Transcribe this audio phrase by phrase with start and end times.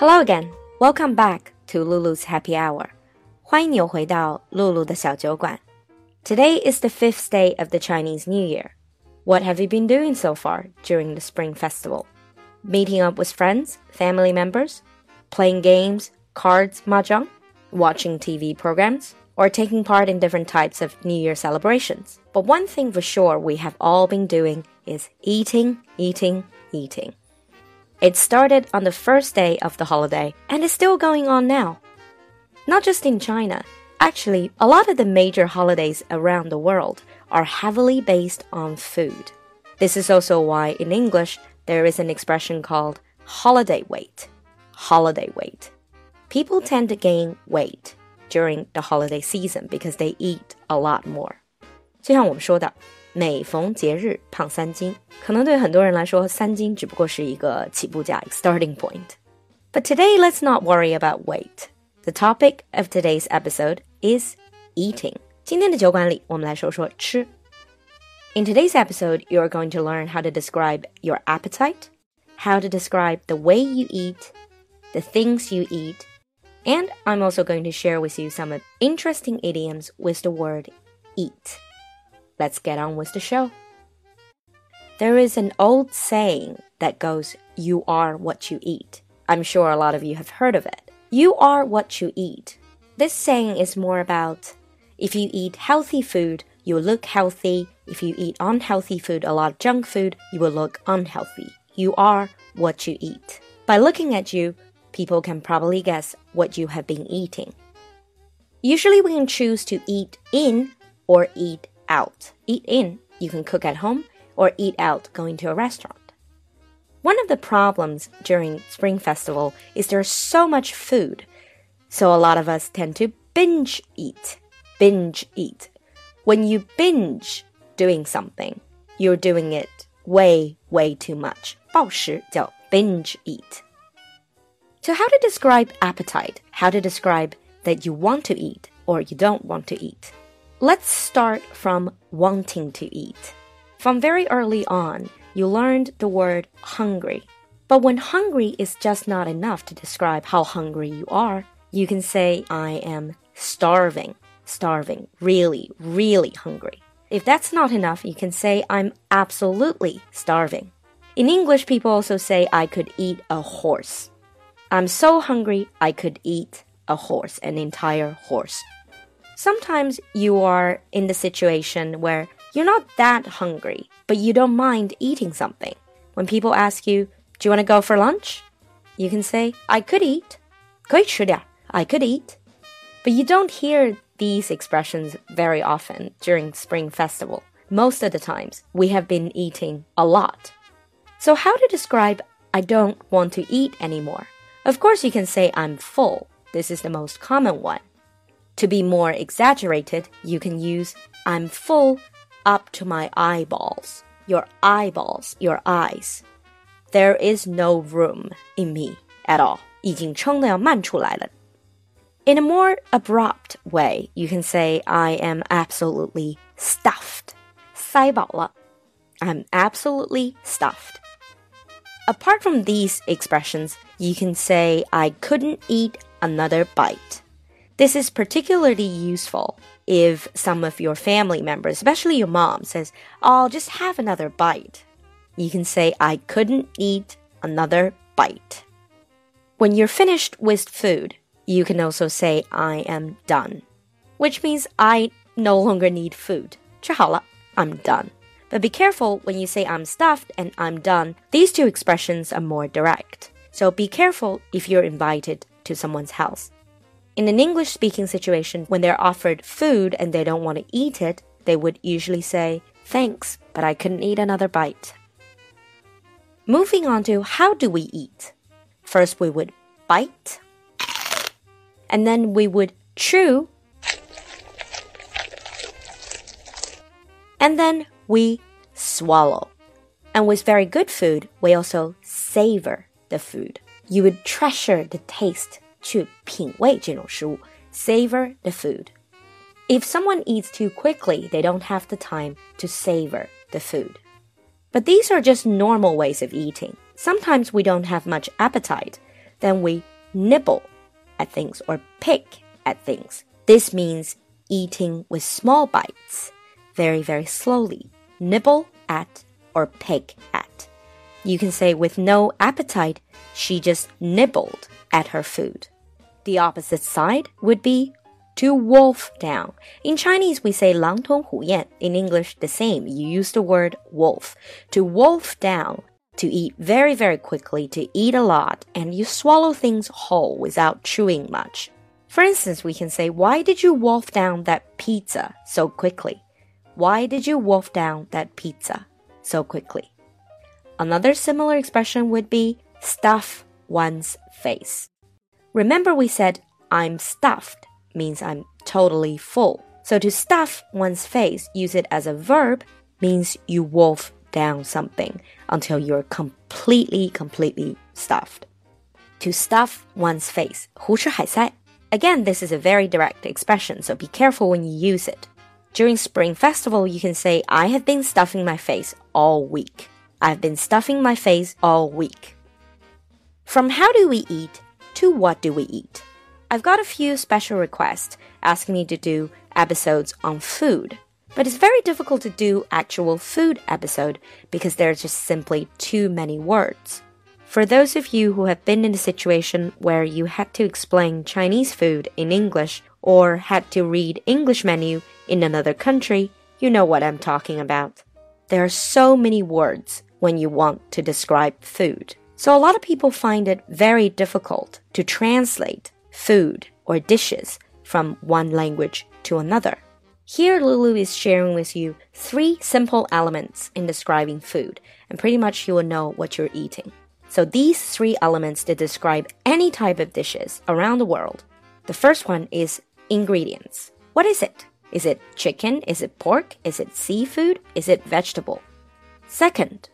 [0.00, 0.50] Hello again.
[0.78, 2.90] Welcome back to Lulu's Happy Hour.
[3.42, 5.58] 欢迎你又回到露露的小酒馆.
[6.24, 8.70] Today is the fifth day of the Chinese New Year.
[9.24, 12.06] What have you been doing so far during the Spring Festival?
[12.62, 14.82] Meeting up with friends, family members,
[15.30, 17.28] playing games, cards, mahjong,
[17.70, 22.18] watching TV programs, or taking part in different types of New Year celebrations.
[22.32, 27.14] But one thing for sure we have all been doing is eating, eating, eating.
[28.00, 31.78] It started on the first day of the holiday and is still going on now.
[32.66, 33.64] Not just in China,
[34.00, 39.32] actually, a lot of the major holidays around the world are heavily based on food.
[39.78, 44.28] This is also why in English there is an expression called holiday weight.
[44.72, 45.70] Holiday weight.
[46.28, 47.94] People tend to gain weight
[48.28, 51.36] during the holiday season because they eat a lot more.
[52.02, 52.72] 就像我们说的，
[53.12, 54.94] 每逢节日胖三斤，
[55.24, 61.68] 可能对很多人来说，三斤只不过是一个起步价 （starting point）。But today, let's not worry about weight.
[62.02, 64.36] The topic of today's episode is
[64.74, 65.16] eating.
[65.44, 67.26] 今天的酒馆里，我们来说说吃。
[68.34, 71.88] In today's episode, you are going to learn how to describe your appetite,
[72.36, 74.30] how to describe the way you eat,
[74.92, 76.00] the things you eat,
[76.64, 80.68] and I'm also going to share with you some interesting idioms with the word
[81.16, 81.58] eat.
[82.39, 83.51] Let's get on with the show.
[84.97, 89.01] There is an old saying that goes, You are what you eat.
[89.27, 90.91] I'm sure a lot of you have heard of it.
[91.09, 92.57] You are what you eat.
[92.97, 94.53] This saying is more about
[94.97, 97.67] if you eat healthy food, you will look healthy.
[97.87, 101.51] If you eat unhealthy food, a lot of junk food, you will look unhealthy.
[101.73, 103.39] You are what you eat.
[103.65, 104.53] By looking at you,
[104.91, 107.55] people can probably guess what you have been eating.
[108.61, 110.71] Usually, we can choose to eat in
[111.07, 112.32] or eat out.
[112.46, 114.04] Eat in, you can cook at home,
[114.36, 116.12] or eat out, going to a restaurant.
[117.02, 121.24] One of the problems during Spring Festival is there's so much food,
[121.88, 124.38] so a lot of us tend to binge eat.
[124.78, 125.70] Binge eat.
[126.24, 127.44] When you binge
[127.76, 128.60] doing something,
[128.98, 131.56] you're doing it way, way too much.
[131.72, 133.62] 暴食叫 binge eat.
[134.80, 136.40] So, how to describe appetite?
[136.50, 140.12] How to describe that you want to eat or you don't want to eat?
[140.63, 143.33] Let's start from wanting to eat.
[143.79, 147.23] From very early on, you learned the word hungry.
[147.67, 152.03] But when hungry is just not enough to describe how hungry you are, you can
[152.03, 154.13] say, I am starving.
[154.45, 155.07] Starving.
[155.19, 156.79] Really, really hungry.
[157.09, 160.71] If that's not enough, you can say, I'm absolutely starving.
[161.15, 164.11] In English, people also say, I could eat a horse.
[164.69, 168.63] I'm so hungry, I could eat a horse, an entire horse.
[169.40, 174.94] Sometimes you are in the situation where you're not that hungry, but you don't mind
[174.98, 175.74] eating something.
[176.14, 178.42] When people ask you, Do you want to go for lunch?
[178.96, 180.38] You can say, I could eat.
[180.88, 182.36] 可以吃点, I could eat.
[183.04, 187.42] But you don't hear these expressions very often during Spring Festival.
[187.68, 190.52] Most of the times, we have been eating a lot.
[191.18, 192.22] So, how to describe
[192.54, 194.28] I don't want to eat anymore?
[194.64, 196.28] Of course, you can say I'm full.
[196.52, 197.80] This is the most common one.
[198.56, 200.94] To be more exaggerated, you can use
[201.26, 202.00] I'm full
[202.44, 204.04] up to my eyeballs.
[204.26, 206.22] Your eyeballs, your eyes.
[206.92, 209.60] There is no room in me at all.
[209.82, 211.28] 已经撑得要漫出来了.
[212.24, 217.34] In a more abrupt way, you can say I am absolutely stuffed.
[217.74, 218.50] 塞饱了.
[219.20, 220.96] I'm absolutely stuffed.
[222.08, 227.22] Apart from these expressions, you can say I couldn't eat another bite.
[227.80, 232.92] This is particularly useful if some of your family members, especially your mom, says,
[233.22, 234.84] Oh, just have another bite.
[235.36, 238.64] You can say, I couldn't eat another bite.
[239.58, 241.16] When you're finished with food,
[241.46, 243.62] you can also say, I am done,
[244.16, 246.56] which means I no longer need food.
[246.80, 247.22] 吃好了,
[247.56, 248.10] I'm done.
[248.48, 251.14] But be careful when you say I'm stuffed and I'm done.
[251.30, 253.30] These two expressions are more direct.
[253.50, 256.50] So be careful if you're invited to someone's house.
[257.17, 261.01] In an English speaking situation, when they're offered food and they don't want to eat
[261.01, 264.93] it, they would usually say, Thanks, but I couldn't eat another bite.
[266.47, 268.33] Moving on to how do we eat?
[268.81, 269.51] First, we would
[269.87, 270.39] bite,
[271.89, 273.49] and then we would chew,
[277.39, 278.39] and then we
[278.73, 279.49] swallow.
[280.13, 283.59] And with very good food, we also savor the food.
[283.87, 287.38] You would treasure the taste 去品味这种食物，
[287.72, 288.86] savor the food.
[289.68, 293.96] If someone eats too quickly, they don't have the time to savor the food.
[294.72, 296.76] But these are just normal ways of eating.
[296.96, 298.98] Sometimes we don't have much appetite.
[299.40, 299.82] Then we
[300.14, 300.62] nibble
[301.18, 303.24] at things or pick at things.
[303.46, 304.16] This means
[304.48, 306.30] eating with small bites,
[306.74, 307.90] very, very slowly.
[308.20, 309.24] Nibble at
[309.54, 310.39] or pick at.
[311.24, 313.00] You can say with no appetite,
[313.34, 315.68] she just nibbled at her food.
[316.24, 317.92] The opposite side would be
[318.36, 319.52] to wolf down.
[319.82, 321.66] In Chinese, we say 狼吞虎咽.
[321.80, 322.86] In English, the same.
[322.86, 324.36] You use the word wolf.
[324.70, 325.82] To wolf down,
[326.16, 330.84] to eat very, very quickly, to eat a lot, and you swallow things whole without
[330.84, 331.70] chewing much.
[332.08, 336.22] For instance, we can say, Why did you wolf down that pizza so quickly?
[336.74, 338.86] Why did you wolf down that pizza
[339.22, 339.89] so quickly?
[340.80, 344.88] Another similar expression would be stuff one's face.
[345.52, 346.40] Remember, we said,
[346.70, 349.64] I'm stuffed means I'm totally full.
[349.82, 352.62] So to stuff one's face, use it as a verb,
[353.00, 358.46] means you wolf down something until you're completely, completely stuffed.
[359.20, 361.52] To stuff one's face, 胡吃海塞.
[361.90, 365.26] Again, this is a very direct expression, so be careful when you use it.
[365.72, 369.88] During Spring Festival, you can say, I have been stuffing my face all week.
[370.21, 372.35] I've been stuffing my face all week.
[373.43, 374.61] From how do we eat
[374.95, 376.03] to what do we eat?
[376.51, 380.99] I've got a few special requests asking me to do episodes on food.
[381.33, 384.19] But it's very difficult to do actual food episode
[384.51, 387.01] because there are just simply too many words.
[387.45, 391.23] For those of you who have been in a situation where you had to explain
[391.23, 396.29] Chinese food in English or had to read English menu in another country,
[396.59, 398.03] you know what I'm talking about.
[398.49, 402.15] There are so many words when you want to describe food.
[402.37, 408.17] So a lot of people find it very difficult to translate food, or dishes from
[408.21, 409.77] one language to another.
[410.25, 414.79] Here, Lulu is sharing with you three simple elements in describing food,
[415.09, 416.91] and pretty much you will know what you're eating.
[417.29, 421.43] So, these three elements to describe any type of dishes around the world.
[421.85, 423.91] The first one is ingredients.
[424.13, 424.65] What is it?
[424.91, 425.81] Is it chicken?
[425.83, 426.55] Is it pork?
[426.63, 427.59] Is it seafood?
[427.75, 428.61] Is it vegetable?
[429.27, 429.89] Second,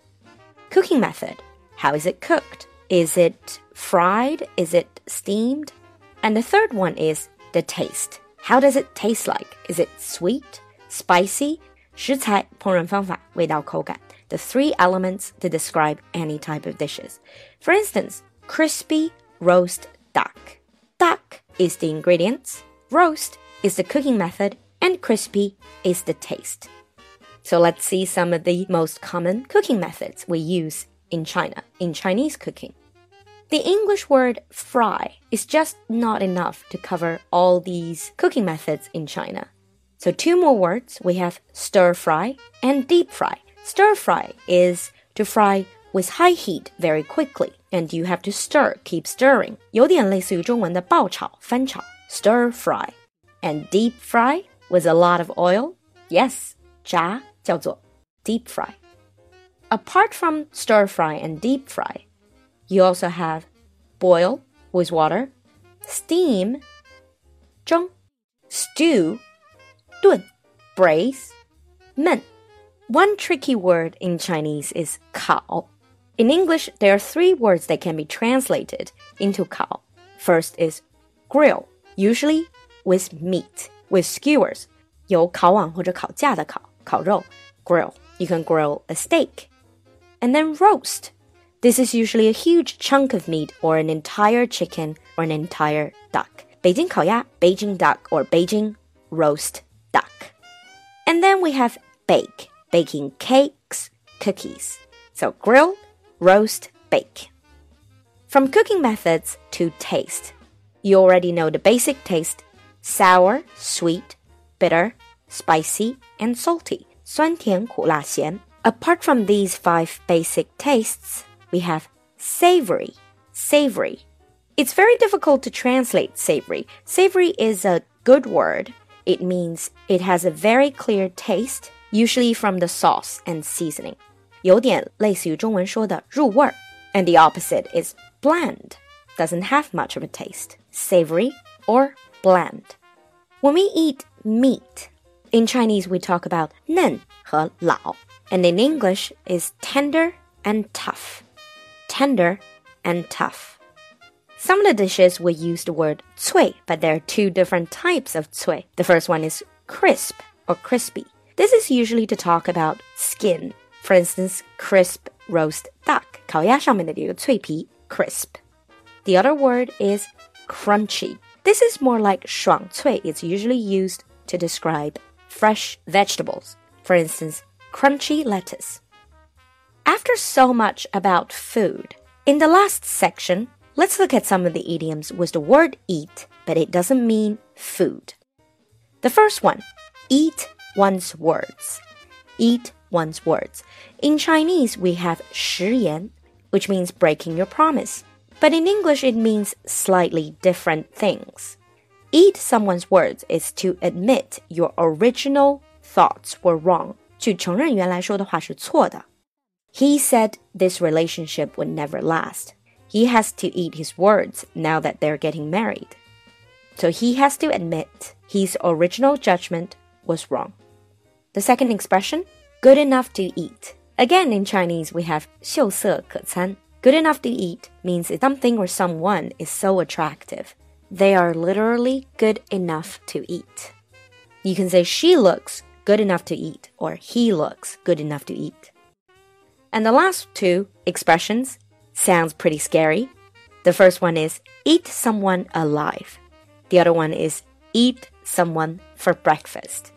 [0.71, 1.37] cooking method.
[1.77, 2.67] How is it cooked?
[2.89, 4.47] Is it fried?
[4.57, 5.73] Is it steamed?
[6.23, 8.21] And the third one is the taste.
[8.37, 9.57] How does it taste like?
[9.69, 11.61] Is it sweet, spicy?
[11.95, 14.01] 食材、烹饪方法、味道、口感
[14.33, 17.21] the three elements to describe any type of dishes.
[17.61, 20.59] For instance, crispy roast duck.
[20.99, 26.71] Duck is the ingredients, roast is the cooking method, and crispy is the taste.
[27.47, 31.93] So let's see some of the most common cooking methods we use in China, in
[31.93, 32.75] Chinese cooking.
[33.51, 39.07] The English word fry is just not enough to cover all these cooking methods in
[39.07, 39.49] China.
[39.99, 43.39] So, two more words we have stir fry and deep fry.
[43.63, 48.77] Stir fry is to fry with high heat very quickly, and you have to stir,
[48.85, 49.59] keep stirring.
[49.73, 52.89] 有点类似于中文的爆炒、翻炒 stir fry.
[53.43, 55.75] And deep fry with a lot of oil?
[56.09, 57.79] Yes, 炸 叫做
[58.25, 58.75] deep fry.
[59.71, 62.07] Apart from stir fry and deep fry,
[62.69, 63.45] you also have
[63.99, 64.41] boil
[64.73, 65.31] with water,
[65.87, 66.61] steam,
[67.65, 67.89] 蒸,
[68.49, 69.19] stew,
[70.03, 70.25] 炖,
[70.77, 71.33] braise,
[71.97, 72.21] 焖.
[72.89, 75.69] One tricky word in Chinese is 烤.
[76.19, 79.81] In English, there are three words that can be translated into 烤.
[80.19, 80.83] First is
[81.29, 82.47] grill, usually
[82.85, 84.67] with meat, with skewers.
[85.09, 87.25] 有烤网或者烤架的烤, 烤肉,
[87.65, 87.95] grill.
[88.19, 89.49] You can grill a steak.
[90.21, 91.11] And then roast,
[91.63, 95.93] this is usually a huge chunk of meat or an entire chicken or an entire
[96.13, 96.45] duck.
[96.63, 98.77] Beijing 烤鸭, Beijing duck or Beijing
[99.11, 99.63] roast
[99.93, 100.33] duck.
[101.07, 104.79] And then we have bake, baking cakes, cookies.
[105.15, 105.75] So grill,
[106.21, 107.31] roast, bake.
[108.29, 110.33] From cooking methods to taste.
[110.83, 112.45] You already know the basic taste
[112.81, 114.17] sour, sweet,
[114.59, 114.95] bitter,
[115.29, 116.87] spicy, and salty.
[117.05, 118.41] 酸甜苦辣咸.
[118.63, 121.83] Apart from these five basic tastes, we have
[122.17, 122.95] savory.
[123.33, 124.01] Savory.
[124.57, 126.67] It's very difficult to translate savory.
[126.85, 128.73] Savory is a good word.
[129.05, 133.97] It means it has a very clear taste, usually from the sauce and seasoning.
[134.43, 136.55] 有点类似于中文说的入味儿.
[136.93, 138.73] And the opposite is bland.
[139.17, 140.57] Doesn't have much of a taste.
[140.71, 141.33] Savory
[141.67, 142.63] or bland.
[143.41, 144.89] When we eat meat,
[145.31, 147.95] in Chinese we talk about 嫩和老,
[148.31, 150.13] and in English is tender
[150.43, 151.23] and tough
[151.93, 152.41] tender
[152.85, 153.59] and tough.
[154.39, 158.15] Some of the dishes will use the word cui, but there are two different types
[158.15, 158.67] of cui.
[158.77, 161.05] The first one is crisp or crispy.
[161.37, 163.53] This is usually to talk about skin.
[163.83, 166.21] For instance, crisp roast duck.
[166.27, 168.41] 烤鸭上面的这个脆皮 crisp.
[169.05, 170.07] The other word is
[170.49, 171.19] crunchy.
[171.45, 173.03] This is more like 爽脆.
[173.05, 174.95] It's usually used to describe
[175.38, 176.58] fresh vegetables.
[176.84, 178.82] For instance, crunchy lettuce.
[179.86, 184.74] After so much about food, in the last section, let's look at some of the
[184.76, 188.14] idioms with the word eat, but it doesn't mean food.
[189.02, 189.62] The first one,
[190.10, 191.80] eat one's words.
[192.38, 193.64] Eat one's words.
[194.00, 196.10] In Chinese, we have 食言,
[196.50, 198.04] which means breaking your promise.
[198.40, 201.58] But in English, it means slightly different things.
[202.11, 206.95] Eat someone's words is to admit your original thoughts were wrong.
[207.19, 209.05] 去承认原来说的话是错的。
[209.73, 212.49] He said this relationship would never last.
[212.91, 215.89] He has to eat his words now that they're getting married.
[216.77, 219.71] So he has to admit his original judgment
[220.05, 220.53] was wrong.
[221.33, 222.25] The second expression,
[222.61, 223.75] good enough to eat.
[223.97, 226.57] Again, in Chinese, we have 秀色可餐.
[226.83, 230.55] Good enough to eat means something or someone is so attractive.
[230.90, 233.74] they are literally good enough to eat.
[234.44, 238.34] You can say she looks good enough to eat or he looks good enough to
[238.34, 238.72] eat.
[239.74, 241.60] And the last two expressions
[241.94, 243.10] sounds pretty scary.
[243.66, 246.20] The first one is eat someone alive.
[246.70, 249.92] The other one is eat someone for breakfast.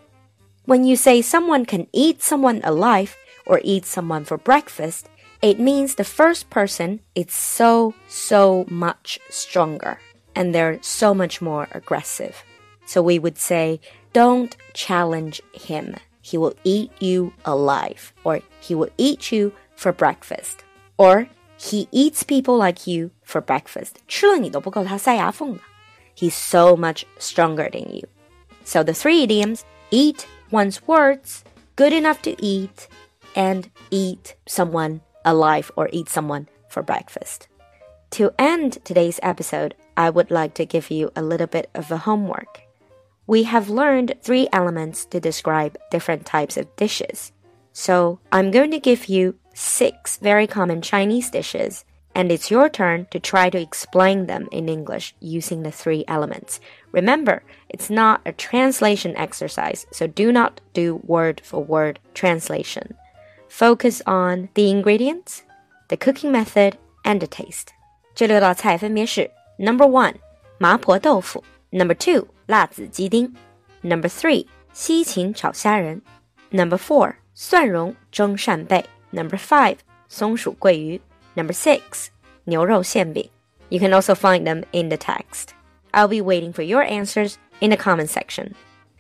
[0.65, 3.17] When you say someone can eat someone alive
[3.47, 5.09] or eat someone for breakfast,
[5.41, 9.99] it means the first person is so, so much stronger
[10.40, 12.44] and they're so much more aggressive.
[12.86, 13.80] So we would say,
[14.14, 15.96] don't challenge him.
[16.22, 20.64] He will eat you alive, or he will eat you for breakfast,
[20.98, 21.28] or
[21.58, 23.98] he eats people like you for breakfast.
[24.08, 25.60] 吃了你都不够他塞牙缝的.
[26.16, 28.08] He's so much stronger than you.
[28.64, 29.62] So the three idioms
[29.92, 31.44] eat one's words,
[31.76, 32.88] good enough to eat,
[33.36, 37.48] and eat someone alive or eat someone for breakfast.
[38.12, 41.98] To end today's episode, I would like to give you a little bit of a
[41.98, 42.62] homework.
[43.28, 47.32] We have learned three elements to describe different types of dishes.
[47.74, 53.08] So I'm going to give you six very common Chinese dishes, and it's your turn
[53.12, 56.60] to try to explain them in English using the three elements.
[56.92, 62.96] Remember, it's not a translation exercise, so do not do word for word translation.
[63.50, 65.44] Focus on the ingredients,
[65.90, 67.74] the cooking method, and the taste.
[68.14, 70.16] 这六道菜分别是 Number one
[70.58, 73.34] 麻婆豆腐，Number two 辣子鸡丁，
[73.82, 76.02] Number three 西芹炒虾仁，
[76.52, 79.78] Number four 蒜蓉蒸扇贝，Number five
[80.08, 81.02] 松鼠桂鱼，
[81.36, 82.08] Number six
[82.46, 83.30] 牛肉馅饼。
[83.70, 85.50] You can also find them in the text.
[85.92, 88.54] I'll be waiting for your answers in the comment section.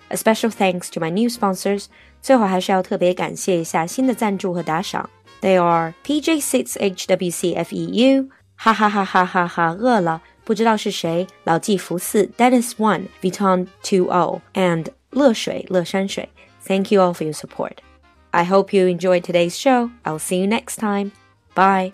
[0.10, 1.86] A special thanks to my new sponsors.
[2.22, 5.10] 最后还是要特别感谢一下新的赞助和打赏。
[5.42, 16.30] They are PJ6HWCFEU，哈哈哈哈哈哈，饿了， 不知道是谁，老骥伏枥，Dennis One，Vuitton Two O，and 乐水乐山水。
[16.65, 17.77] Thank you all for your support.
[18.32, 19.92] I hope you enjoyed today's show.
[20.04, 21.12] I'll see you next time.
[21.54, 21.94] Bye.